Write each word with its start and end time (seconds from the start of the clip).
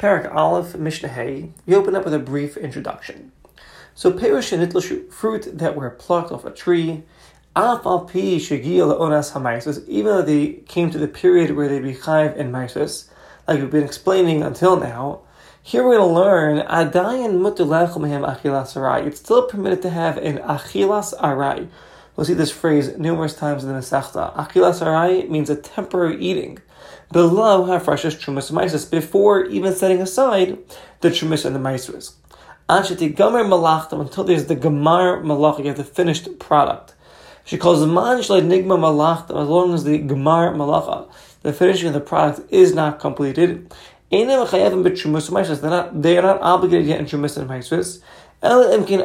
Parak 0.00 0.34
Aleph, 0.34 0.76
Mishnah 0.76 1.10
Hay, 1.10 1.50
we 1.66 1.74
open 1.74 1.94
up 1.94 2.06
with 2.06 2.14
a 2.14 2.18
brief 2.18 2.56
introduction. 2.56 3.32
So, 3.94 4.10
Perush 4.10 4.50
and 4.50 5.12
fruit 5.12 5.58
that 5.58 5.76
were 5.76 5.90
plucked 5.90 6.32
off 6.32 6.46
a 6.46 6.50
tree, 6.50 7.02
Afal 7.54 8.10
Pi 8.10 8.38
Shigil 8.38 8.98
Onas 8.98 9.32
Hamaisus, 9.32 9.86
even 9.86 10.06
though 10.06 10.22
they 10.22 10.52
came 10.66 10.90
to 10.90 10.96
the 10.96 11.06
period 11.06 11.54
where 11.54 11.68
they 11.68 11.80
be 11.80 11.92
chayiv 11.92 12.34
in 12.38 12.50
Maisus, 12.50 13.10
like 13.46 13.60
we've 13.60 13.70
been 13.70 13.84
explaining 13.84 14.42
until 14.42 14.80
now, 14.80 15.20
here 15.62 15.84
we're 15.84 15.98
going 15.98 16.08
to 16.08 16.14
learn 16.14 16.66
Adayan 16.66 17.34
Mutulechem 17.34 18.26
Achilas 18.26 18.74
Arai. 18.76 19.06
It's 19.06 19.20
still 19.20 19.42
permitted 19.48 19.82
to 19.82 19.90
have 19.90 20.16
an 20.16 20.38
Achilas 20.38 21.12
Arai. 21.20 21.68
We'll 22.20 22.26
see 22.26 22.34
this 22.34 22.50
phrase 22.50 22.98
numerous 22.98 23.34
times 23.34 23.64
in 23.64 23.70
the 23.70 23.76
Masechta. 23.76 24.36
Achilas 24.36 24.84
Arai 24.84 25.26
means 25.30 25.48
a 25.48 25.56
temporary 25.56 26.22
eating 26.22 26.58
below 27.10 27.64
Hafresh's 27.64 28.14
Trumas 28.14 28.52
Maisis, 28.52 28.90
before 28.90 29.46
even 29.46 29.74
setting 29.74 30.02
aside 30.02 30.58
the 31.00 31.08
Trumas 31.08 31.46
and 31.46 31.56
the 31.56 31.58
Maisis. 31.58 32.12
Anshati 32.68 33.16
Gomer 33.16 33.42
Malachtam, 33.42 34.02
until 34.02 34.24
there's 34.24 34.44
the 34.44 34.54
Gemar 34.54 35.22
Malach, 35.22 35.60
you 35.60 35.68
have 35.68 35.78
the 35.78 35.82
finished 35.82 36.38
product. 36.38 36.92
She 37.46 37.56
calls 37.56 37.80
Man 37.86 38.18
Nigma 38.18 38.76
Malachtam, 38.78 39.42
as 39.42 39.48
long 39.48 39.72
as 39.72 39.84
the 39.84 39.98
Gemar 40.00 40.54
Malacha, 40.54 41.10
the 41.40 41.54
finishing 41.54 41.88
of 41.88 41.94
the 41.94 42.00
product, 42.00 42.52
is 42.52 42.74
not 42.74 43.00
completed. 43.00 43.74
They're 44.10 44.26
not, 44.26 46.02
they 46.02 46.18
are 46.18 46.22
not 46.22 46.42
obligated 46.42 46.86
yet 46.86 47.00
in 47.00 47.06
Trumas 47.06 47.38
and 47.38 47.48
Maisis. 47.48 48.02
If 48.42 48.88
you 48.90 48.98
can 48.98 49.00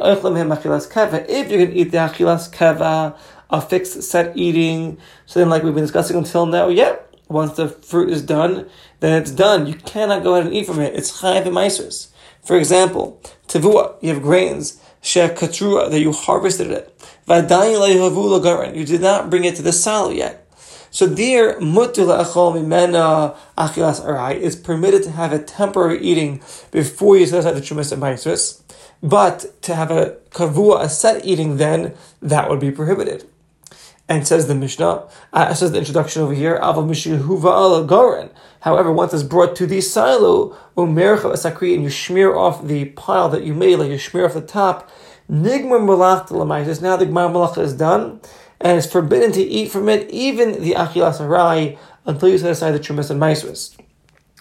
eat 1.74 1.92
the 1.92 1.98
Achilas 1.98 2.50
Keva, 2.52 3.18
a 3.50 3.62
fixed 3.62 4.04
set 4.04 4.38
eating, 4.38 4.98
so 5.26 5.40
then 5.40 5.50
like 5.50 5.62
we've 5.64 5.74
been 5.74 5.84
discussing 5.84 6.16
until 6.16 6.46
now, 6.46 6.70
yeah, 6.70 6.96
once 7.28 7.58
the 7.58 7.68
fruit 7.68 8.10
is 8.10 8.22
done, 8.22 8.70
then 9.02 9.22
it's 9.22 9.32
done. 9.32 9.68
You 9.68 9.74
cannot 9.74 10.24
go 10.24 10.36
ahead 10.36 10.48
and 10.48 10.56
eat 10.56 10.68
from 10.68 10.80
it. 10.80 10.96
It's 10.96 11.22
chayav 11.22 11.46
and 11.46 12.08
For 12.46 12.58
example, 12.58 13.22
tavua, 13.48 13.96
you 14.02 14.14
have 14.14 14.22
grains, 14.22 14.82
shekatrua, 15.02 15.92
that 15.92 16.00
you 16.00 16.14
harvested 16.14 16.72
it. 16.72 16.92
You 17.28 18.86
did 18.86 19.02
not 19.02 19.30
bring 19.30 19.44
it 19.46 19.56
to 19.58 19.62
the 19.62 19.74
silo 19.74 20.12
yet. 20.12 20.42
So 20.92 21.08
there, 21.08 21.60
mutul 21.60 22.08
mimena 22.08 23.36
achilas 23.58 24.00
arai 24.06 24.38
is 24.38 24.56
permitted 24.56 25.04
to 25.04 25.12
have 25.12 25.34
a 25.34 25.40
temporary 25.40 26.00
eating 26.00 26.42
before 26.72 27.18
you 27.18 27.26
set 27.26 27.40
aside 27.40 27.56
the 27.56 27.60
chumas 27.60 27.92
and 27.92 28.02
but 29.06 29.62
to 29.62 29.76
have 29.76 29.92
a 29.92 30.18
kavua, 30.32 30.82
a 30.82 30.90
set 30.90 31.24
eating, 31.24 31.58
then 31.58 31.94
that 32.24 32.50
would 32.50 32.60
be 32.60 32.72
prohibited. 32.72 33.30
And 34.10 34.28
says 34.28 34.48
the 34.48 34.56
Mishnah, 34.56 35.08
uh, 35.32 35.54
says 35.54 35.72
the 35.72 35.78
introduction 35.78 36.24
over 36.24 36.34
here, 36.34 36.60
Aval 36.60 36.88
Mishihuva 36.88 37.88
Goren. 37.88 38.32
However, 38.62 38.92
once 38.92 39.14
it's 39.14 39.22
brought 39.24 39.56
to 39.58 39.68
the 39.68 39.80
silo, 39.82 40.58
Umercha 40.76 41.32
Asakri, 41.34 41.76
and 41.76 41.84
you 41.84 41.92
smear 41.92 42.36
off 42.36 42.66
the 42.66 42.86
pile 42.86 43.30
that 43.30 43.44
you 43.44 43.54
made, 43.54 43.78
like 43.78 43.92
you 43.92 44.00
smear 44.00 44.26
off 44.26 44.34
the 44.34 44.42
top, 44.42 44.90
Nigmar 45.30 45.80
Malach 45.80 46.30
Lamaitis. 46.30 46.82
Now 46.82 46.98
the 46.98 47.06
Gmar 47.06 47.32
Malach 47.32 47.58
is 47.60 47.74
done, 47.74 48.22
and 48.60 48.78
it's 48.78 48.92
forbidden 48.92 49.32
to 49.34 49.42
eat 49.42 49.70
from 49.72 49.88
it, 49.90 50.10
even 50.10 50.64
the 50.64 50.72
Achilas 50.72 51.20
Arai, 51.20 51.78
until 52.06 52.30
you 52.30 52.40
set 52.40 52.52
aside 52.52 52.72
the 52.72 52.80
Trumas 52.80 53.12
and 53.12 53.22
Maisris. 53.22 53.76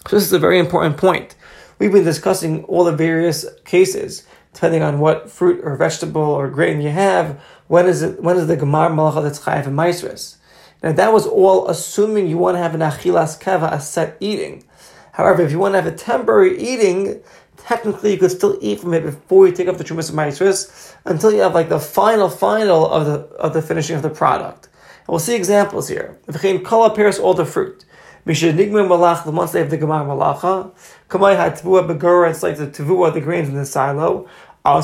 So 0.07 0.15
this 0.15 0.23
is 0.25 0.33
a 0.33 0.39
very 0.39 0.59
important 0.59 0.97
point. 0.97 1.35
We've 1.79 1.91
been 1.91 2.03
discussing 2.03 2.63
all 2.65 2.83
the 2.83 2.95
various 2.95 3.45
cases, 3.65 4.25
depending 4.55 4.81
on 4.81 4.99
what 4.99 5.29
fruit 5.29 5.59
or 5.63 5.75
vegetable 5.75 6.21
or 6.21 6.49
grain 6.49 6.79
you 6.79 6.89
have, 6.89 7.39
when 7.67 7.85
is 7.85 8.01
it? 8.01 8.23
When 8.23 8.37
is 8.37 8.47
the 8.47 8.55
gemar 8.55 8.89
malacha 8.89 9.21
that's 9.21 9.39
chayav 9.39 9.67
and 9.67 9.77
maisres? 9.77 10.37
Now 10.81 10.93
that 10.93 11.11
was 11.11 11.27
all 11.27 11.67
assuming 11.67 12.27
you 12.27 12.37
want 12.37 12.55
to 12.55 12.59
have 12.59 12.73
an 12.73 12.79
achilas 12.79 13.39
keva, 13.39 13.71
a 13.73 13.81
set 13.81 14.15
eating. 14.21 14.63
However, 15.11 15.41
if 15.43 15.51
you 15.51 15.59
want 15.59 15.73
to 15.73 15.81
have 15.81 15.93
a 15.93 15.95
temporary 15.95 16.57
eating, 16.57 17.21
technically 17.57 18.13
you 18.13 18.17
could 18.17 18.31
still 18.31 18.57
eat 18.61 18.79
from 18.79 18.93
it 18.93 19.03
before 19.03 19.45
you 19.45 19.53
take 19.53 19.67
off 19.67 19.77
the 19.77 19.83
trumas 19.83 20.09
and 20.09 20.17
maisres 20.17 20.95
until 21.03 21.33
you 21.33 21.39
have 21.39 21.53
like 21.53 21.67
the 21.67 21.79
final 21.79 22.29
final 22.29 22.89
of 22.89 23.05
the 23.05 23.19
of 23.35 23.53
the 23.53 23.61
finishing 23.61 23.97
of 23.97 24.03
the 24.03 24.09
product. 24.09 24.69
And 24.99 25.09
we'll 25.09 25.19
see 25.19 25.35
examples 25.35 25.89
here. 25.89 26.17
If 26.29 26.41
came 26.41 26.63
kol 26.63 26.85
appears 26.85 27.19
all 27.19 27.33
the 27.33 27.45
fruit. 27.45 27.83
Mishnigmir 28.25 28.87
malach, 28.87 29.23
the 29.23 29.31
they 29.51 29.59
have 29.59 29.69
the 29.69 29.77
gemar 29.77 30.05
malacha. 30.05 30.71
Kamai 31.09 31.35
had 31.37 31.53
tavua 31.53 31.87
begura, 31.87 32.31
it's 32.31 32.41
like 32.41 32.57
the 32.57 32.67
tavua, 32.67 33.13
the 33.13 33.21
grains 33.21 33.49
in 33.49 33.55
the 33.55 33.65
silo. 33.65 34.27
That 34.63 34.83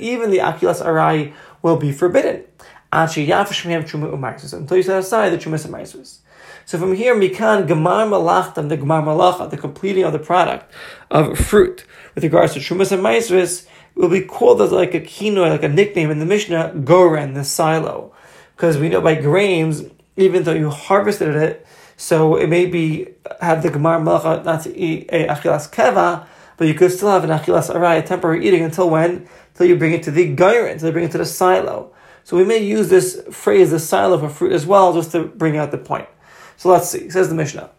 even 0.00 0.30
the 0.30 0.38
akilas 0.38 0.84
arai 0.84 1.32
will 1.62 1.76
be 1.76 1.92
forbidden 1.92 2.42
until 2.90 3.22
you 3.22 3.28
set 4.82 4.98
aside 4.98 5.30
the 5.30 5.38
trumas 5.38 5.64
and 5.64 6.20
So 6.64 6.78
from 6.78 6.94
here, 6.96 7.14
mikan 7.14 7.68
gemar 7.68 8.08
malachtam, 8.08 8.68
the 8.68 8.76
gemar 8.76 9.04
malacha, 9.04 9.48
the 9.48 9.56
completing 9.56 10.02
of 10.02 10.12
the 10.12 10.18
product 10.18 10.72
of 11.12 11.38
fruit 11.38 11.84
with 12.16 12.24
regards 12.24 12.54
to 12.54 12.58
trumas 12.58 12.90
and 12.90 13.68
will 13.94 14.08
be 14.08 14.22
called 14.22 14.60
as 14.60 14.72
like 14.72 14.94
a 14.94 15.00
kino, 15.00 15.48
like 15.48 15.62
a 15.62 15.68
nickname 15.68 16.10
in 16.10 16.18
the 16.18 16.26
Mishnah, 16.26 16.72
goren, 16.84 17.34
the 17.34 17.44
silo, 17.44 18.12
because 18.56 18.78
we 18.78 18.88
know 18.88 19.00
by 19.00 19.14
grains, 19.14 19.84
even 20.18 20.42
though 20.42 20.52
you 20.52 20.68
harvested 20.68 21.34
it, 21.34 21.66
so 21.96 22.36
it 22.36 22.48
may 22.48 22.66
be 22.66 23.08
have 23.40 23.62
the 23.62 23.70
gemar 23.70 23.98
malacha 24.02 24.44
not 24.44 24.62
to 24.64 24.76
eat 24.76 25.08
a 25.10 25.26
achilas 25.28 25.70
keva 25.72 26.26
but 26.58 26.66
you 26.66 26.74
could 26.74 26.92
still 26.92 27.08
have 27.08 27.24
an 27.24 27.30
achilas 27.30 27.72
arai, 27.72 28.04
temporary 28.04 28.46
eating, 28.46 28.62
until 28.62 28.90
when? 28.90 29.28
Until 29.52 29.66
you 29.66 29.76
bring 29.76 29.92
it 29.92 30.02
to 30.02 30.10
the 30.10 30.34
gairin, 30.36 30.72
until 30.72 30.88
you 30.88 30.92
bring 30.92 31.04
it 31.04 31.12
to 31.12 31.18
the 31.18 31.24
silo. 31.24 31.92
So 32.24 32.36
we 32.36 32.44
may 32.44 32.58
use 32.58 32.90
this 32.90 33.22
phrase, 33.30 33.70
the 33.70 33.78
silo 33.78 34.18
for 34.18 34.28
fruit 34.28 34.52
as 34.52 34.66
well, 34.66 34.92
just 34.92 35.12
to 35.12 35.24
bring 35.24 35.56
out 35.56 35.70
the 35.70 35.78
point. 35.78 36.08
So 36.56 36.68
let's 36.68 36.90
see. 36.90 37.08
Says 37.08 37.28
the 37.28 37.36
Mishnah. 37.36 37.70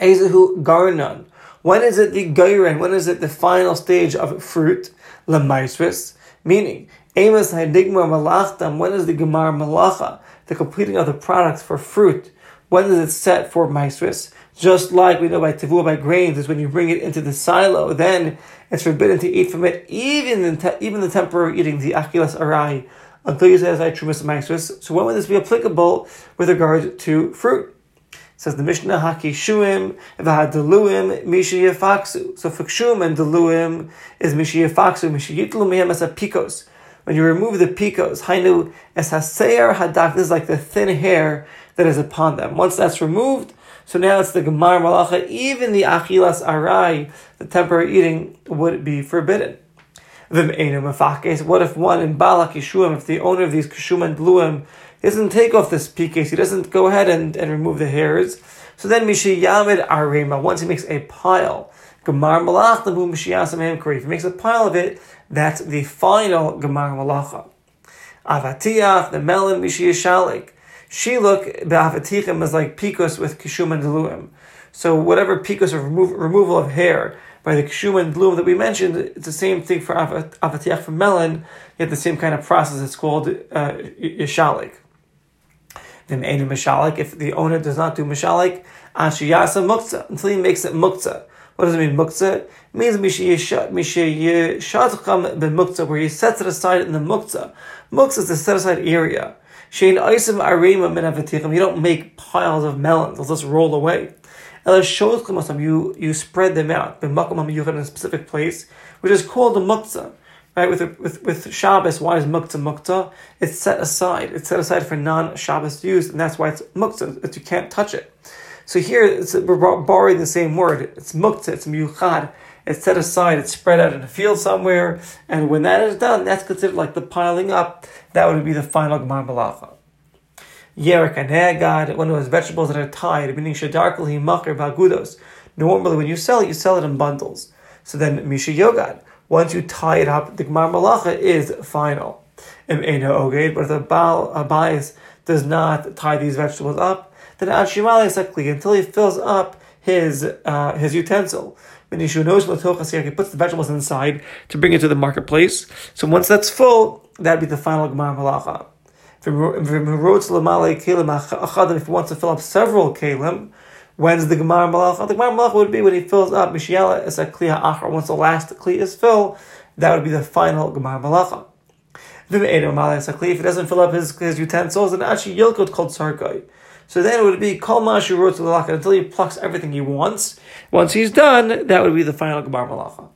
Ezehu 0.00 0.62
garnan. 0.62 1.24
When 1.62 1.82
is 1.82 1.98
it 1.98 2.12
the 2.12 2.32
gairin? 2.32 2.78
When 2.78 2.94
is 2.94 3.08
it 3.08 3.20
the 3.20 3.28
final 3.28 3.74
stage 3.74 4.14
of 4.14 4.42
fruit? 4.42 4.92
Lamaisris. 5.26 6.14
Meaning, 6.44 6.88
Amos 7.16 7.52
hadigma 7.52 8.06
malachtam. 8.06 8.78
When 8.78 8.92
is 8.92 9.06
the 9.06 9.14
gemar 9.14 9.52
malacha? 9.52 10.20
The 10.52 10.58
completing 10.58 10.98
of 10.98 11.06
the 11.06 11.14
products 11.14 11.62
for 11.62 11.78
fruit. 11.78 12.30
When 12.68 12.84
is 12.84 12.98
it 12.98 13.10
set 13.10 13.50
for 13.50 13.66
maisris? 13.66 14.34
Just 14.54 14.92
like 14.92 15.18
we 15.18 15.28
know 15.28 15.40
by 15.40 15.54
tavua 15.54 15.82
by 15.82 15.96
grains 15.96 16.36
is 16.36 16.46
when 16.46 16.58
you 16.58 16.68
bring 16.68 16.90
it 16.90 16.98
into 16.98 17.22
the 17.22 17.32
silo, 17.32 17.94
then 17.94 18.36
it's 18.70 18.82
forbidden 18.82 19.18
to 19.20 19.28
eat 19.30 19.50
from 19.50 19.64
it, 19.64 19.86
even 19.88 20.60
even 20.82 21.00
the 21.00 21.08
temporary 21.08 21.58
eating, 21.58 21.78
the 21.78 21.92
achilas 21.92 22.38
arai, 22.38 22.86
until 23.24 23.48
you 23.48 23.56
say 23.56 23.70
as 23.70 23.80
I 23.80 23.92
trumas 23.92 24.22
maestris. 24.22 24.82
So 24.82 24.92
when 24.92 25.06
would 25.06 25.16
this 25.16 25.26
be 25.26 25.36
applicable 25.36 26.06
with 26.36 26.50
regard 26.50 26.98
to 26.98 27.32
fruit? 27.32 27.74
It 28.12 28.18
says 28.36 28.56
the 28.56 28.62
Mishnah 28.62 28.98
hakishuim 28.98 29.98
v'hadaluim 30.18 31.24
mishiyafaksu. 31.24 32.38
So 32.38 32.50
fakshum 32.50 33.02
and 33.02 33.16
daluim 33.16 33.90
is 34.20 34.34
mishiyafaksu 34.34 35.10
mishiyitlu 35.10 35.66
mehem 35.66 35.88
as 35.88 36.02
a 36.02 36.08
pikos. 36.08 36.68
When 37.04 37.16
you 37.16 37.24
remove 37.24 37.58
the 37.58 37.66
picos, 37.66 38.22
hainu 38.22 38.72
es 38.94 39.10
hadak. 39.10 40.14
This 40.14 40.24
is 40.24 40.30
like 40.30 40.46
the 40.46 40.56
thin 40.56 40.88
hair 40.96 41.46
that 41.76 41.86
is 41.86 41.98
upon 41.98 42.36
them. 42.36 42.56
Once 42.56 42.76
that's 42.76 43.00
removed, 43.00 43.52
so 43.84 43.98
now 43.98 44.20
it's 44.20 44.32
the 44.32 44.42
Gemar 44.42 44.80
Malacha, 44.80 45.26
even 45.28 45.72
the 45.72 45.82
Achilas 45.82 46.44
Arai, 46.44 47.10
the 47.38 47.46
temporary 47.46 47.98
eating, 47.98 48.38
would 48.46 48.84
be 48.84 49.02
forbidden. 49.02 49.58
What 50.28 50.50
if 51.62 51.76
one 51.76 52.00
in 52.00 52.16
Balak 52.16 52.52
Yishuim, 52.52 52.96
if 52.96 53.06
the 53.06 53.20
owner 53.20 53.42
of 53.42 53.52
these 53.52 53.66
Kishum 53.66 54.04
and 54.04 54.16
Bluim 54.16 54.64
doesn't 55.02 55.30
take 55.30 55.52
off 55.52 55.68
this 55.68 55.88
pikes, 55.88 56.30
he 56.30 56.36
doesn't 56.36 56.70
go 56.70 56.86
ahead 56.86 57.10
and, 57.10 57.36
and 57.36 57.50
remove 57.50 57.78
the 57.78 57.88
hairs, 57.88 58.40
so 58.76 58.88
then 58.88 59.06
Mishi 59.06 59.42
Yamid 59.42 59.86
Arima, 59.90 60.40
once 60.40 60.60
he 60.60 60.66
makes 60.66 60.86
a 60.88 61.00
pile, 61.00 61.70
Gemar 62.04 62.42
Malach, 62.42 62.84
the 62.84 62.90
Mishiyasam 62.90 63.96
if 63.96 64.02
he 64.02 64.08
makes 64.08 64.24
a 64.24 64.30
pile 64.30 64.66
of 64.66 64.74
it, 64.74 65.00
that's 65.30 65.60
the 65.60 65.84
final 65.84 66.60
Gemar 66.60 66.96
Malacha. 66.96 67.48
Avatiach, 68.26 69.10
the 69.12 69.20
melon 69.20 69.60
Mishiyashalik. 69.60 70.50
Shiluk 70.90 71.68
be'avatichim 71.68 72.42
is 72.42 72.52
like 72.52 72.76
pikos 72.76 73.18
with 73.18 73.38
kishum 73.38 73.72
and 73.72 73.82
deluim. 73.82 74.28
So 74.72 74.94
whatever 74.94 75.38
pikos 75.38 75.72
of 75.72 75.84
remo- 75.84 76.14
removal 76.14 76.58
of 76.58 76.70
hair 76.72 77.18
by 77.42 77.54
the 77.54 77.62
kishum 77.62 78.00
and 78.00 78.14
deluim 78.14 78.36
that 78.36 78.44
we 78.44 78.54
mentioned, 78.54 78.96
it's 78.96 79.24
the 79.24 79.32
same 79.32 79.62
thing 79.62 79.80
for 79.80 79.94
avatiach 79.94 80.80
for 80.80 80.90
melon. 80.90 81.44
Yet 81.78 81.88
the 81.88 81.96
same 81.96 82.16
kind 82.16 82.34
of 82.34 82.44
process. 82.44 82.80
It's 82.80 82.94
called 82.94 83.28
uh, 83.28 83.72
yishalik. 83.72 84.74
Then 86.08 86.24
enu 86.24 86.46
mishalik. 86.46 86.98
If 86.98 87.16
the 87.16 87.32
owner 87.32 87.58
does 87.58 87.78
not 87.78 87.96
do 87.96 88.04
mishalik, 88.04 88.62
ashiyasa 88.94 89.64
muktzah 89.64 90.10
until 90.10 90.30
he 90.30 90.36
makes 90.36 90.64
it 90.64 90.74
muktzah. 90.74 91.24
What 91.56 91.66
does 91.66 91.74
it 91.74 91.78
mean, 91.78 91.96
muktzah? 91.96 92.36
It 92.36 92.50
means 92.72 92.96
mishiyashadcham 92.96 95.38
ben 95.38 95.56
muktzah, 95.56 95.86
where 95.86 95.98
he 95.98 96.08
sets 96.08 96.40
it 96.40 96.46
aside 96.46 96.80
in 96.80 96.92
the 96.92 96.98
muktzah. 96.98 97.52
Muktzah 97.92 98.18
is 98.18 98.28
the 98.28 98.36
set 98.36 98.56
aside 98.56 98.86
area. 98.86 99.36
Shein 99.70 101.52
You 101.52 101.58
don't 101.58 101.80
make 101.80 102.16
piles 102.16 102.64
of 102.64 102.78
melons, 102.78 103.18
they'll 103.18 103.26
just 103.26 103.44
roll 103.44 103.74
away. 103.74 104.14
You, 104.64 105.94
you 105.98 106.14
spread 106.14 106.54
them 106.54 106.70
out 106.70 107.02
in 107.02 107.18
a 107.18 107.84
specific 107.84 108.28
place, 108.28 108.68
which 109.00 109.12
is 109.12 109.26
called 109.26 109.54
the 109.54 109.60
muktzah. 109.60 110.12
Right, 110.54 110.68
with, 110.68 110.82
with, 110.98 111.22
with 111.22 111.54
Shabbos, 111.54 112.02
why 112.02 112.18
is 112.18 112.26
muktzah 112.26 112.60
muktzah? 112.60 113.10
It's 113.40 113.58
set 113.58 113.80
aside. 113.80 114.32
It's 114.32 114.50
set 114.50 114.60
aside 114.60 114.86
for 114.86 114.96
non-Shabbos 114.96 115.82
use, 115.82 116.10
and 116.10 116.20
that's 116.20 116.38
why 116.38 116.50
it's 116.50 116.60
muktzah, 116.74 117.22
that 117.22 117.34
you 117.34 117.42
can't 117.42 117.70
touch 117.70 117.94
it. 117.94 118.12
So 118.72 118.80
here 118.80 119.22
we're 119.34 119.82
borrowing 119.82 120.16
the 120.16 120.24
same 120.24 120.56
word. 120.56 120.94
It's 120.96 121.12
mukta, 121.12 121.48
it's 121.48 121.66
miyuchad. 121.66 122.32
It's 122.66 122.82
set 122.82 122.96
aside, 122.96 123.38
it's 123.38 123.52
spread 123.52 123.78
out 123.78 123.92
in 123.92 124.00
a 124.00 124.08
field 124.08 124.38
somewhere, 124.38 124.98
and 125.28 125.50
when 125.50 125.60
that 125.64 125.82
is 125.82 125.96
done, 125.96 126.24
that's 126.24 126.42
considered 126.42 126.74
like 126.74 126.94
the 126.94 127.02
piling 127.02 127.50
up. 127.50 127.86
That 128.14 128.24
would 128.28 128.42
be 128.46 128.54
the 128.54 128.62
final 128.62 128.98
Gemar 128.98 129.26
Malacha. 129.26 129.74
And 130.74 131.98
one 131.98 132.08
of 132.08 132.16
those 132.16 132.28
vegetables 132.28 132.68
that 132.68 132.78
are 132.78 132.88
tied, 132.88 133.36
meaning 133.36 133.52
shadarkal 133.52 134.06
himakar 134.06 134.56
bagudos. 134.56 135.18
Normally, 135.58 135.98
when 135.98 136.06
you 136.06 136.16
sell 136.16 136.40
it, 136.40 136.48
you 136.48 136.54
sell 136.54 136.78
it 136.78 136.84
in 136.84 136.96
bundles. 136.96 137.52
So 137.84 137.98
then, 137.98 138.26
Misha 138.26 138.52
Yogad, 138.52 139.02
once 139.28 139.52
you 139.52 139.60
tie 139.60 139.98
it 139.98 140.08
up, 140.08 140.38
the 140.38 140.44
Gemar 140.44 140.72
Malacha 140.72 141.18
is 141.18 141.54
final. 141.62 142.24
But 142.66 142.80
the 142.80 143.84
Baal 143.86 144.32
Abayis 144.34 144.94
does 145.24 145.44
not 145.44 145.96
tie 145.96 146.16
these 146.16 146.36
vegetables 146.36 146.78
up, 146.78 147.12
then 147.38 147.48
Ashimale 147.48 148.06
Sakli 148.06 148.50
until 148.50 148.72
he 148.72 148.82
fills 148.82 149.18
up 149.18 149.60
his 149.80 150.24
uh, 150.44 150.76
his 150.76 150.94
utensil. 150.94 151.56
He 151.90 151.98
puts 151.98 153.30
the 153.30 153.36
vegetables 153.36 153.68
inside 153.68 154.22
to 154.48 154.56
bring 154.56 154.72
it 154.72 154.80
to 154.80 154.88
the 154.88 154.94
marketplace. 154.94 155.66
So 155.92 156.06
once 156.06 156.26
that's 156.26 156.48
full, 156.48 157.06
that'd 157.18 157.40
be 157.40 157.46
the 157.46 157.58
final 157.58 157.90
Gemar 157.90 158.16
Malacha. 158.16 158.64
If 159.24 161.86
he 161.86 161.92
wants 161.92 162.08
to 162.08 162.16
fill 162.16 162.30
up 162.30 162.40
several 162.40 162.94
kalim, 162.94 163.50
when's 163.96 164.28
the 164.28 164.36
Gemar 164.36 164.72
Malacha? 164.72 165.06
The 165.06 165.14
Gemar 165.14 165.36
Malacha 165.36 165.54
would 165.54 165.70
be 165.70 165.82
when 165.82 165.92
he 165.92 166.00
fills 166.00 166.32
up 166.32 166.54
Mishiela 166.54 167.02
as 167.02 167.18
a. 167.18 167.30
Once 167.88 168.06
the 168.06 168.14
last 168.14 168.48
Kli 168.56 168.76
is 168.76 168.96
filled, 168.96 169.36
that 169.76 169.94
would 169.94 170.04
be 170.04 170.10
the 170.10 170.22
final 170.22 170.72
Gemar 170.72 170.98
Malacha. 171.00 171.44
If 172.34 173.40
it 173.40 173.42
doesn't 173.42 173.66
fill 173.66 173.80
up 173.80 173.92
his, 173.92 174.16
his 174.18 174.38
utensils, 174.38 174.92
then 174.92 175.02
actually 175.02 175.36
Yilkot 175.36 175.72
called 175.72 175.90
Sarkai. 175.90 176.44
So 176.86 177.02
then 177.02 177.20
it 177.20 177.22
would 177.22 177.40
be 177.40 177.58
Kol 177.58 177.80
Mashu 177.80 178.16
Rotz 178.18 178.68
until 178.68 178.90
he 178.90 179.02
plucks 179.02 179.38
everything 179.38 179.72
he 179.72 179.80
wants. 179.80 180.38
Once 180.70 180.92
he's 180.92 181.10
done, 181.10 181.66
that 181.66 181.82
would 181.82 181.94
be 181.94 182.02
the 182.02 182.12
final 182.12 182.42
Gemar 182.42 182.68
Malacha. 182.68 183.08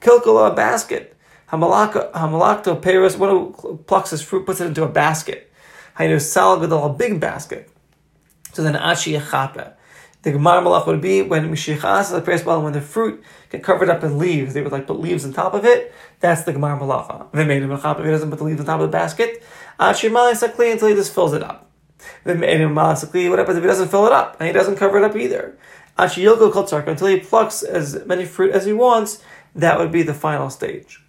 Kilkala 0.00 0.54
basket. 0.54 1.16
Hamalaka 1.50 2.10
hamalakto 2.12 2.80
Paris, 2.80 3.16
one 3.16 3.52
plucks 3.86 4.10
his 4.10 4.22
fruit, 4.22 4.46
puts 4.46 4.60
it 4.60 4.66
into 4.66 4.82
a 4.82 4.88
basket. 4.88 5.52
Hainu 5.98 6.20
Sal 6.20 6.58
Gadol, 6.58 6.86
a 6.86 6.92
big 6.94 7.20
basket. 7.20 7.70
So 8.52 8.62
then 8.62 8.74
Ashi 8.74 9.18
Yechape. 9.18 9.74
The 10.22 10.30
Gemar 10.30 10.62
Malach 10.62 10.86
would 10.86 11.00
be 11.00 11.20
when 11.22 11.50
Mishichas, 11.50 12.12
the 12.12 12.20
Paris 12.20 12.44
when 12.44 12.72
the 12.72 12.80
fruit 12.80 13.24
get 13.50 13.64
covered 13.64 13.90
up 13.90 14.04
in 14.04 14.18
leaves, 14.18 14.54
they 14.54 14.62
would 14.62 14.70
like 14.70 14.86
put 14.86 15.00
leaves 15.00 15.24
on 15.24 15.32
top 15.32 15.52
of 15.52 15.64
it. 15.64 15.92
That's 16.20 16.42
the 16.44 16.52
Gemar 16.52 16.78
Malacha. 16.78 17.26
If 17.32 18.04
he 18.04 18.10
doesn't 18.10 18.30
put 18.30 18.38
the 18.38 18.44
leaves 18.44 18.60
on 18.60 18.66
top 18.66 18.80
of 18.80 18.86
the 18.88 18.96
basket, 18.96 19.42
Ashi 19.80 20.10
Sakli 20.10 20.70
until 20.70 20.88
he 20.88 20.94
just 20.94 21.12
fills 21.12 21.32
it 21.32 21.42
up. 21.42 21.68
What 22.22 22.38
happens 22.38 23.02
if 23.02 23.12
he 23.12 23.68
doesn't 23.68 23.88
fill 23.88 24.06
it 24.06 24.12
up 24.12 24.36
and 24.38 24.46
he 24.46 24.52
doesn't 24.52 24.76
cover 24.76 24.98
it 24.98 25.04
up 25.04 25.16
either? 25.16 25.58
Until 25.98 27.08
he 27.08 27.20
plucks 27.20 27.62
as 27.64 28.06
many 28.06 28.24
fruit 28.24 28.52
as 28.52 28.64
he 28.64 28.72
wants. 28.72 29.22
That 29.56 29.78
would 29.78 29.90
be 29.90 30.02
the 30.02 30.14
final 30.14 30.50
stage. 30.50 31.04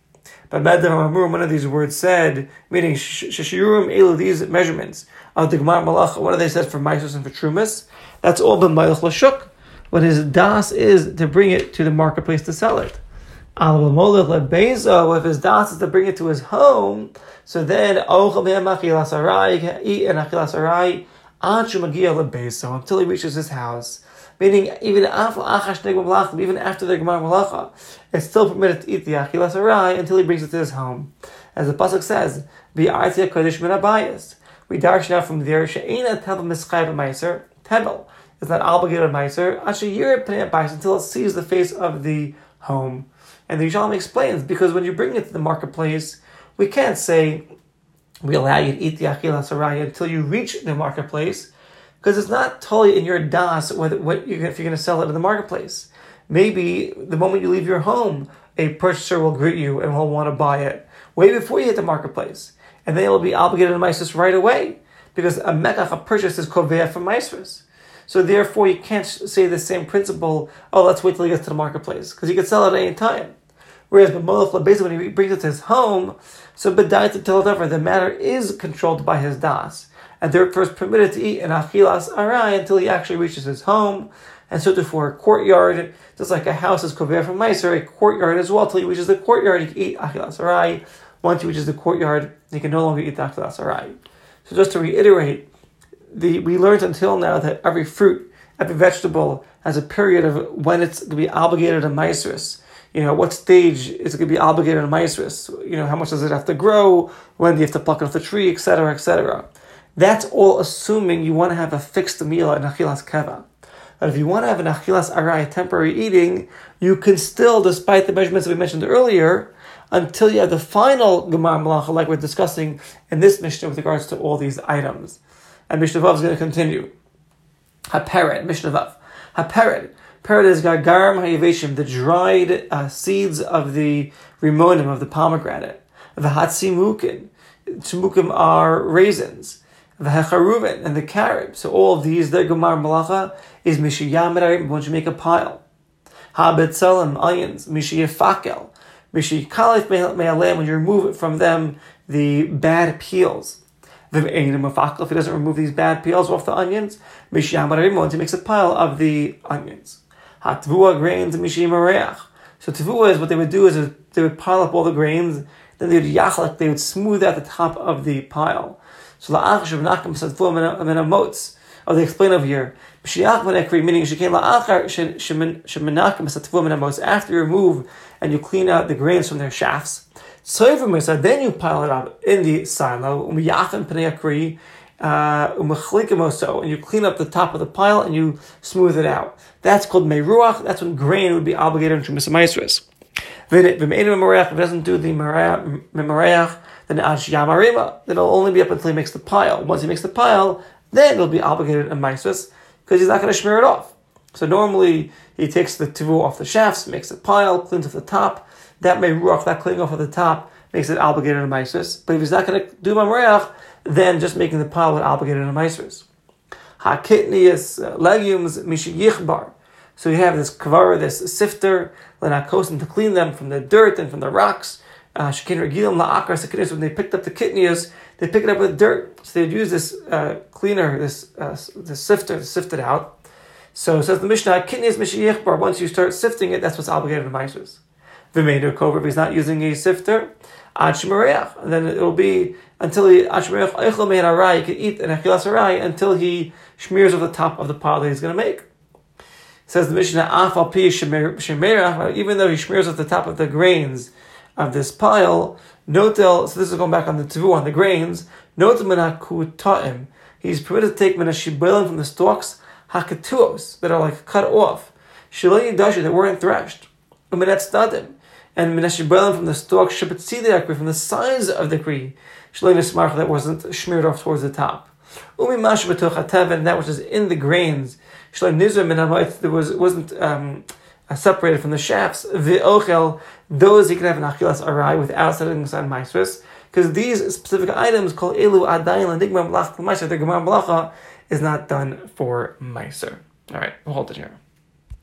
But 0.49 0.63
one 0.63 1.41
of 1.41 1.49
these 1.49 1.65
words 1.67 1.95
said, 1.95 2.49
meaning 2.69 2.93
Shashirurim 2.93 3.87
Elu, 3.87 4.17
these 4.17 4.45
measurements 4.47 5.05
of 5.35 5.49
the 5.49 5.57
Gemar 5.57 5.83
Malach, 5.83 6.17
what 6.21 6.31
do 6.31 6.37
they 6.37 6.49
said 6.49 6.67
for 6.67 6.79
Maisos 6.79 7.15
and 7.15 7.23
for 7.23 7.29
Trumas? 7.29 7.85
That's 8.23 8.39
all 8.39 8.57
been 8.57 8.73
Malach 8.73 9.01
Lashuk. 9.01 9.49
What 9.89 10.01
his 10.01 10.23
das 10.23 10.71
is 10.71 11.13
to 11.17 11.27
bring 11.27 11.51
it 11.51 11.73
to 11.73 11.83
the 11.83 11.91
marketplace 11.91 12.41
to 12.43 12.53
sell 12.53 12.79
it. 12.79 13.01
If 13.57 15.23
his 15.23 15.39
das 15.39 15.73
is 15.73 15.79
to 15.79 15.87
bring 15.87 16.07
it 16.07 16.15
to 16.17 16.27
his 16.27 16.43
home, 16.43 17.11
so 17.43 17.65
then 17.65 17.97
eat 17.97 18.05
an 18.05 18.63
achilas 20.15 20.63
until 22.73 22.99
he 22.99 23.05
reaches 23.05 23.35
his 23.35 23.49
house. 23.49 24.05
Meaning, 24.39 24.71
even 24.81 25.05
after 25.05 25.41
even 25.41 26.57
after 26.57 26.85
the 26.85 26.97
Gemar 26.97 27.21
Malacha, 27.21 27.71
it's 28.11 28.25
still 28.25 28.49
permitted 28.49 28.81
to 28.81 28.89
eat 28.89 29.05
the 29.05 29.11
Achilas 29.11 29.51
Arai 29.51 29.99
until 29.99 30.17
he 30.17 30.23
brings 30.23 30.41
it 30.41 30.49
to 30.51 30.57
his 30.57 30.71
home. 30.71 31.13
As 31.55 31.67
the 31.67 31.73
Pasuk 31.73 32.01
says, 32.01 32.47
Kodesh 32.75 33.61
Min 33.61 33.71
Abayas. 33.71 34.35
We 34.73 34.79
darshan 34.79 35.11
out 35.11 35.25
from 35.25 35.45
there, 35.45 35.67
She'ena 35.67 36.17
Tevel 36.17 36.45
Mischayv 36.45 36.87
Meiser, 36.95 37.43
Tevel 37.63 38.07
is 38.41 38.49
not 38.49 38.61
obligated 38.61 39.11
Meiser, 39.11 39.63
Ashayir 39.63 40.25
Pnei 40.25 40.49
Abayas, 40.49 40.73
until 40.73 40.95
it 40.95 41.01
sees 41.01 41.35
the 41.35 41.43
face 41.43 41.71
of 41.71 42.01
the 42.01 42.33
home. 42.57 43.05
And 43.47 43.61
the 43.61 43.69
Yishalom 43.69 43.93
explains, 43.93 44.41
because 44.41 44.73
when 44.73 44.83
you 44.83 44.91
bring 44.91 45.15
it 45.15 45.27
to 45.27 45.31
the 45.31 45.37
marketplace, 45.37 46.21
we 46.57 46.65
can't 46.65 46.97
say, 46.97 47.43
we 48.23 48.33
allow 48.33 48.57
you 48.57 48.71
to 48.71 48.79
eat 48.79 48.97
the 48.97 49.05
Achilas 49.05 49.51
Arai 49.55 49.85
until 49.85 50.07
you 50.07 50.23
reach 50.23 50.63
the 50.63 50.73
marketplace, 50.73 51.51
because 51.99 52.17
it's 52.17 52.29
not 52.29 52.59
totally 52.59 52.97
in 52.97 53.05
your 53.05 53.19
das 53.19 53.71
whether, 53.71 53.99
what 53.99 54.27
you're, 54.27 54.43
if 54.43 54.57
you're 54.57 54.65
going 54.65 54.75
to 54.75 54.81
sell 54.81 55.03
it 55.03 55.07
in 55.07 55.13
the 55.13 55.19
marketplace. 55.19 55.89
Maybe 56.29 56.95
the 56.97 57.15
moment 57.15 57.43
you 57.43 57.49
leave 57.51 57.67
your 57.67 57.81
home, 57.81 58.27
a 58.57 58.69
purchaser 58.69 59.19
will 59.19 59.33
greet 59.33 59.57
you 59.59 59.81
and 59.81 59.95
will 59.95 60.09
want 60.09 60.25
to 60.25 60.31
buy 60.31 60.63
it 60.63 60.89
way 61.15 61.31
before 61.31 61.59
you 61.59 61.67
hit 61.67 61.75
the 61.75 61.83
marketplace, 61.83 62.53
and 62.85 62.97
they 62.97 63.07
will 63.09 63.19
be 63.19 63.33
obligated 63.33 63.73
to 63.73 63.79
Mises 63.79 64.15
right 64.15 64.33
away 64.33 64.79
because 65.15 65.37
a 65.37 65.51
mekach, 65.51 65.91
a 65.91 65.97
purchase, 65.97 66.37
is 66.37 66.47
kovea 66.47 66.91
from 66.91 67.03
Mises. 67.03 67.63
So 68.05 68.21
therefore, 68.21 68.67
you 68.67 68.79
can't 68.79 69.05
say 69.05 69.47
the 69.47 69.59
same 69.59 69.85
principle. 69.85 70.49
Oh, 70.71 70.83
let's 70.83 71.03
wait 71.03 71.15
till 71.15 71.25
he 71.25 71.31
gets 71.31 71.43
to 71.45 71.49
the 71.49 71.55
marketplace 71.55 72.13
because 72.13 72.29
he 72.29 72.35
could 72.35 72.47
sell 72.47 72.65
it 72.65 72.77
at 72.77 72.85
any 72.85 72.95
time. 72.95 73.35
Whereas 73.89 74.09
basically 74.09 74.97
when 74.97 75.01
he 75.01 75.09
brings 75.09 75.31
it 75.31 75.41
to 75.41 75.47
his 75.47 75.61
home, 75.61 76.15
so 76.55 76.73
bedai 76.73 77.11
to 77.11 77.19
tell 77.19 77.47
it 77.47 77.69
the 77.69 77.77
matter 77.77 78.09
is 78.09 78.55
controlled 78.55 79.05
by 79.05 79.19
his 79.19 79.37
das 79.37 79.87
and 80.19 80.31
therefore 80.31 80.63
is 80.63 80.69
permitted 80.69 81.11
to 81.13 81.21
eat 81.21 81.41
an 81.41 81.51
achilas 81.51 82.09
arai 82.09 82.57
until 82.57 82.77
he 82.77 82.89
actually 82.89 83.17
reaches 83.17 83.43
his 83.43 83.63
home. 83.63 84.09
And 84.49 84.61
so 84.61 84.71
therefore, 84.71 85.09
a 85.09 85.15
courtyard, 85.15 85.93
just 86.17 86.31
like 86.31 86.45
a 86.45 86.53
house 86.53 86.83
is 86.83 86.93
kover 86.93 87.25
from 87.25 87.37
Meiser, 87.37 87.77
a 87.77 87.85
courtyard 87.85 88.37
as 88.37 88.51
well, 88.51 88.65
until 88.65 88.79
he 88.79 88.85
reaches 88.85 89.07
the 89.07 89.17
courtyard, 89.17 89.61
he 89.61 89.67
can 89.67 89.77
eat 89.77 89.97
achilas 89.97 90.39
arai. 90.39 90.85
Once 91.23 91.41
he 91.41 91.47
reaches 91.47 91.65
the 91.65 91.73
courtyard, 91.73 92.35
he 92.51 92.59
can 92.59 92.69
no 92.69 92.85
longer 92.85 93.01
eat 93.01 93.15
the 93.15 93.23
achilas 93.23 93.57
arai. 93.57 93.95
So 94.43 94.55
just 94.55 94.73
to 94.73 94.79
reiterate, 94.79 95.49
the, 96.13 96.39
we 96.39 96.57
learned 96.57 96.83
until 96.83 97.17
now 97.17 97.39
that 97.39 97.61
every 97.63 97.85
fruit, 97.85 98.31
every 98.59 98.75
vegetable 98.75 99.43
has 99.61 99.77
a 99.77 99.81
period 99.81 100.25
of 100.25 100.51
when 100.53 100.81
it's 100.81 100.99
going 100.99 101.11
to 101.11 101.15
be 101.15 101.29
obligated 101.29 101.81
to 101.83 101.89
Meiseris. 101.89 102.61
You 102.93 103.01
know, 103.01 103.13
what 103.13 103.33
stage 103.33 103.87
is 103.89 104.13
it 104.13 104.17
going 104.17 104.27
to 104.27 104.33
be 104.33 104.37
obligated 104.37 104.83
to 104.83 104.87
Meiseris? 104.87 105.49
You 105.67 105.77
know, 105.77 105.87
how 105.87 105.95
much 105.95 106.11
does 106.11 106.21
it 106.21 106.29
have 106.29 106.45
to 106.45 106.53
grow? 106.53 107.07
When 107.37 107.53
do 107.53 107.61
you 107.61 107.65
have 107.65 107.73
to 107.73 107.79
pluck 107.79 108.01
it 108.01 108.05
off 108.05 108.13
the 108.13 108.19
tree, 108.19 108.51
etc., 108.51 108.93
etc. 108.93 109.45
That's 109.95 110.25
all 110.25 110.59
assuming 110.59 111.23
you 111.23 111.33
want 111.33 111.51
to 111.51 111.55
have 111.55 111.71
a 111.71 111.79
fixed 111.79 112.23
meal 112.23 112.53
in 112.53 112.63
Achilas 112.63 113.07
Keva. 113.07 113.45
But 113.99 114.09
if 114.09 114.17
you 114.17 114.27
want 114.27 114.43
to 114.43 114.49
have 114.49 114.59
an 114.59 114.65
Achilas 114.65 115.15
Arai, 115.15 115.49
temporary 115.49 116.05
eating, 116.05 116.49
you 116.81 116.97
can 116.97 117.17
still, 117.17 117.63
despite 117.63 118.05
the 118.05 118.13
measurements 118.13 118.45
that 118.45 118.53
we 118.53 118.59
mentioned 118.59 118.83
earlier, 118.83 119.55
until 119.93 120.29
you 120.31 120.39
have 120.39 120.49
the 120.49 120.59
final 120.59 121.29
Gemar 121.29 121.61
Malacha, 121.61 121.89
like 121.89 122.07
we're 122.07 122.17
discussing 122.17 122.81
in 123.11 123.19
this 123.19 123.41
Mishnah 123.41 123.69
with 123.69 123.77
regards 123.77 124.07
to 124.07 124.17
all 124.17 124.37
these 124.37 124.59
items. 124.59 125.19
And 125.69 125.79
Mishnah 125.79 126.01
Vav 126.01 126.15
is 126.15 126.21
going 126.21 126.33
to 126.33 126.37
continue. 126.37 126.91
Haperet, 127.83 128.43
Mishnah 128.43 128.71
Vav. 128.71 128.95
Haperet. 129.37 129.91
Peret 130.23 130.45
is 130.45 130.61
Gargaram 130.61 131.19
Hayaveshim, 131.21 131.75
the 131.75 131.85
dried 131.85 132.67
uh, 132.71 132.87
seeds 132.89 133.39
of 133.39 133.73
the 133.73 134.11
Rimonim, 134.41 134.91
of 134.91 134.99
the 134.99 135.05
pomegranate. 135.05 135.81
The 136.15 136.29
Hatzimukin. 136.29 137.27
Tzimukim 137.67 138.31
are 138.31 138.81
raisins 138.81 139.59
the 139.99 140.09
hecharuven 140.09 140.83
and 140.83 140.97
the 140.97 141.01
carob. 141.01 141.55
So 141.55 141.71
all 141.71 141.97
of 141.97 142.03
these, 142.03 142.31
their 142.31 142.45
gemar 142.45 142.81
malacha 142.81 143.37
is 143.63 143.77
mishiyamid 143.77 144.67
once 144.67 144.85
you 144.85 144.91
make 144.91 145.05
a 145.07 145.11
pile. 145.11 145.61
Habet 146.35 146.73
salam 146.73 147.15
ayins 147.15 147.69
mishiyafakel 147.69 148.69
mishikalif 149.13 149.89
me'alem 149.89 150.57
when 150.57 150.65
you 150.65 150.73
remove 150.73 151.05
it 151.05 151.15
from 151.15 151.37
them 151.37 151.77
the 152.07 152.43
bad 152.47 152.99
peels. 152.99 153.61
If 154.11 154.25
he 154.25 155.15
doesn't 155.15 155.33
remove 155.33 155.55
these 155.55 155.71
bad 155.71 156.03
peels 156.03 156.29
off 156.29 156.45
the 156.45 156.53
onions, 156.53 156.99
mishiyamid 157.31 157.95
once 157.95 158.13
he 158.13 158.19
makes 158.19 158.33
a 158.33 158.37
pile 158.37 158.71
of 158.71 158.97
the 158.99 159.35
onions. 159.45 160.01
Hatvua 160.43 160.99
grains 160.99 161.35
mishiyamarech. 161.35 162.19
So 162.59 162.71
tavua 162.71 163.09
is 163.11 163.17
what 163.17 163.29
they 163.29 163.35
would 163.35 163.49
do 163.49 163.65
is 163.65 163.89
they 164.13 164.21
would 164.21 164.37
pile 164.37 164.61
up 164.61 164.73
all 164.73 164.83
the 164.83 164.91
grains, 164.91 165.45
then 165.79 165.89
they 165.89 165.95
would 165.95 166.05
yachlek, 166.05 166.59
they 166.59 166.69
would 166.69 166.79
smooth 166.79 167.23
out 167.23 167.35
the 167.35 167.41
top 167.41 167.75
of 167.77 168.05
the 168.05 168.21
pile. 168.21 168.79
So 169.17 169.33
la'ach 169.33 169.63
shavnakim 169.63 170.13
sadfu 170.13 170.53
min 170.53 170.63
Oh, 171.87 171.95
they 171.95 172.03
explain 172.03 172.31
over 172.31 172.45
here. 172.45 172.75
Meaning. 173.15 174.01
After 177.03 177.33
you 177.33 177.39
remove 177.39 177.89
and 178.21 178.31
you 178.31 178.39
clean 178.39 178.69
out 178.69 178.87
the 178.87 178.95
grains 178.95 179.27
from 179.27 179.39
their 179.39 179.51
shafts. 179.51 180.07
So 180.43 180.75
then 180.75 181.41
you 181.41 181.51
pile 181.51 181.83
it 181.83 181.89
up 181.89 182.23
in 182.23 182.43
the 182.43 182.65
silo. 182.65 183.29
Akri. 183.31 184.59
Uh, 184.99 185.53
and 185.57 186.69
you 186.69 186.77
clean 186.77 187.03
up 187.03 187.17
the 187.17 187.25
top 187.25 187.53
of 187.53 187.59
the 187.59 187.65
pile 187.65 188.01
and 188.01 188.15
you 188.15 188.39
smooth 188.61 188.97
it 188.97 189.05
out. 189.05 189.37
That's 189.61 189.85
called 189.85 190.07
meruach. 190.07 190.63
That's 190.63 190.81
when 190.81 190.95
grain 190.95 191.33
would 191.33 191.43
be 191.43 191.55
obligated 191.55 192.05
to 192.05 192.13
Misa 192.13 192.83
If 193.51 193.53
it 193.53 194.55
doesn't 194.55 194.81
do 194.81 194.97
the 194.97 195.09
Yamarima, 195.09 196.61
then 198.05 198.17
it'll 198.17 198.33
only 198.33 198.51
be 198.51 198.61
up 198.61 198.69
until 198.69 198.89
he 198.89 198.95
makes 198.95 199.11
the 199.11 199.19
pile. 199.19 199.63
Once 199.63 199.81
he 199.81 199.87
makes 199.87 200.01
the 200.01 200.09
pile, 200.09 200.63
then 200.93 201.15
it'll 201.15 201.27
be 201.27 201.41
obligated 201.41 201.91
in 201.91 201.99
Maisvis. 201.99 202.51
because 202.85 203.01
he's 203.01 203.09
not 203.09 203.21
going 203.21 203.33
to 203.33 203.39
smear 203.39 203.57
it 203.57 203.63
off. 203.63 203.93
So 204.33 204.45
normally 204.45 205.11
he 205.37 205.47
takes 205.47 205.75
the 205.77 205.87
tivu 205.87 206.21
off 206.21 206.37
the 206.37 206.45
shafts, 206.45 206.87
makes 206.87 207.11
a 207.11 207.17
pile, 207.17 207.59
cleans 207.59 207.85
off 207.85 207.91
the 207.91 208.01
top. 208.01 208.49
That 208.81 208.99
may 208.99 209.11
ruach, 209.11 209.45
that 209.45 209.61
cleaning 209.61 209.81
off 209.81 209.91
of 209.91 209.99
the 209.99 210.07
top 210.07 210.51
makes 210.73 210.89
it 210.89 210.97
obligated 210.97 211.41
to 211.41 211.47
Maisus. 211.47 212.03
But 212.05 212.13
if 212.13 212.21
he's 212.21 212.31
not 212.31 212.47
going 212.47 212.67
to 212.67 212.75
do 212.81 212.95
Mamreach, 212.95 213.49
then 213.83 214.19
just 214.19 214.35
making 214.35 214.59
the 214.59 214.65
pile 214.65 214.93
would 214.93 215.03
obligate 215.03 215.35
to 215.35 215.41
Maisus. 215.43 216.03
Ha-kitnius, 216.79 217.81
uh, 217.81 217.95
legumes, 217.97 218.57
mishiyichbar. 218.59 219.51
So 219.95 220.09
you 220.09 220.17
have 220.17 220.35
this 220.35 220.55
kvar, 220.55 220.99
this 220.99 221.37
sifter, 221.37 221.93
lenakosim 222.21 222.79
to 222.79 222.85
clean 222.85 223.13
them 223.13 223.33
from 223.33 223.49
the 223.49 223.59
dirt 223.59 223.99
and 223.99 224.09
from 224.09 224.19
the 224.19 224.29
rocks. 224.29 224.81
Uh, 225.15 225.31
shekin 225.31 225.59
regilim 225.59 225.95
la'akar 225.95 226.71
when 226.71 226.79
they 226.79 226.89
picked 226.89 227.13
up 227.13 227.23
the 227.23 227.31
kidneys, 227.31 227.93
they 228.23 228.29
pick 228.29 228.45
it 228.45 228.49
up 228.49 228.57
with 228.57 228.79
dirt. 228.79 229.19
So 229.25 229.41
they'd 229.41 229.51
use 229.51 229.69
this 229.69 229.93
uh, 230.09 230.39
cleaner, 230.51 230.97
this 230.97 231.37
uh, 231.37 231.57
this 231.75 231.99
sifter 231.99 232.37
to 232.37 232.45
sift 232.45 232.71
it 232.71 232.79
out. 232.79 233.19
So 233.73 234.01
says 234.01 234.21
the 234.21 234.27
Mishnah, 234.27 234.63
kidneys 234.65 234.95
mishiyichbar. 234.95 235.59
Once 235.59 235.81
you 235.81 235.89
start 235.89 236.13
sifting 236.13 236.53
it, 236.53 236.61
that's 236.61 236.77
what's 236.77 236.87
obligated 236.87 237.25
to 237.25 237.29
Maisus. 237.29 237.79
V'meider 238.33 238.73
kover, 238.73 238.99
if 238.99 239.03
he's 239.03 239.17
not 239.17 239.33
using 239.33 239.61
a 239.63 239.75
sifter, 239.75 240.31
ad 240.77 240.97
and 241.03 241.73
then 241.73 241.85
it 241.85 241.99
will 241.99 242.13
be 242.13 242.55
until 242.79 243.09
he 243.09 243.27
ad 243.27 243.43
shemareach 243.43 243.71
eichel 243.71 244.07
mein 244.07 244.23
arai, 244.23 244.59
he 244.59 244.63
can 244.63 244.77
eat 244.77 245.01
an 245.01 245.09
achilas 245.09 245.45
arai 245.45 245.83
until 245.83 246.15
he 246.15 246.53
smears 246.77 247.13
over 247.13 247.27
the 247.27 247.33
top 247.33 247.59
of 247.59 247.67
the 247.67 247.73
pile 247.73 247.99
that 247.99 248.07
he's 248.07 248.21
going 248.21 248.35
to 248.35 248.41
make. 248.41 248.61
Says 249.67 249.89
the 249.89 249.95
Mishnah, 249.95 250.29
afal 250.31 250.71
pi 250.71 250.87
shemerach, 250.87 252.15
even 252.15 252.37
though 252.37 252.47
he 252.47 252.55
smears 252.55 252.87
at 252.87 252.95
the 252.95 253.03
top 253.03 253.27
of 253.27 253.35
the 253.35 253.47
grains 253.47 254.11
of 254.57 254.73
this 254.73 254.91
pile, 254.91 255.59
notel, 255.89 256.47
so 256.47 256.59
this 256.59 256.71
is 256.71 256.77
going 256.77 256.91
back 256.91 257.07
on 257.07 257.17
the 257.17 257.23
tivu, 257.23 257.53
on 257.53 257.63
the 257.63 257.71
grains, 257.71 258.27
notel 258.57 258.81
menakutaim, 258.81 260.07
he's 260.39 260.61
permitted 260.61 260.91
to 260.91 260.95
take 260.95 261.17
menashibelim 261.17 261.87
from 261.87 261.97
the 261.97 262.05
stalks, 262.05 262.61
hakatuos, 262.91 263.79
that 263.79 263.91
are 263.91 263.99
like 263.99 264.25
cut 264.25 264.45
off, 264.45 264.91
shilay 265.31 265.75
dashi, 265.75 266.01
that 266.01 266.13
weren't 266.13 266.39
threshed, 266.39 266.87
umenat 267.31 268.11
and 268.55 268.77
menashibelim 268.77 269.35
from 269.35 269.45
the 269.45 269.55
stalks, 269.55 269.99
shabatzidei 269.99 270.65
from 270.65 270.85
the 270.85 270.93
size 270.93 271.49
of 271.49 271.69
the 271.69 271.79
kri, 271.79 272.15
shilay 272.53 272.75
nismarch, 272.75 273.15
that 273.15 273.29
wasn't 273.29 273.73
smeared 273.75 274.05
off 274.05 274.21
towards 274.21 274.41
the 274.41 274.49
top. 274.49 274.89
Umi 275.39 275.57
mash 275.57 275.85
that 275.85 276.77
which 276.77 276.87
is 276.87 276.99
in 276.99 277.29
the 277.29 277.35
grains, 277.35 277.97
Shleim 278.33 278.57
Nizra 278.57 278.85
min 278.85 278.97
there 279.41 279.51
was 279.51 279.73
wasn't 279.73 280.11
um, 280.21 280.63
separated 281.15 281.61
from 281.61 281.71
the 281.71 281.77
shafts. 281.77 282.23
The 282.23 282.59
ochel, 282.59 283.21
those 283.49 283.89
you 283.89 283.97
can 283.97 284.05
have 284.05 284.17
an 284.17 284.23
achilas 284.23 284.65
arai 284.65 284.99
without 284.99 285.35
setting 285.35 285.63
aside 285.63 285.89
maestros, 285.89 286.43
because 286.69 286.93
these 286.93 287.35
specific 287.35 287.69
items 287.69 288.13
called 288.13 288.35
elu 288.37 288.67
adayin 288.67 289.07
landigma 289.07 289.47
malach 289.49 290.07
the 290.07 290.17
Gemara 290.17 290.41
malacha 290.41 290.91
is 291.29 291.41
not 291.41 291.67
done 291.67 292.09
for 292.15 292.55
meiser. 292.61 293.17
All 293.53 293.59
right, 293.59 293.73
we'll 293.85 293.95
hold 293.95 294.11
it 294.11 294.17
here. 294.17 294.31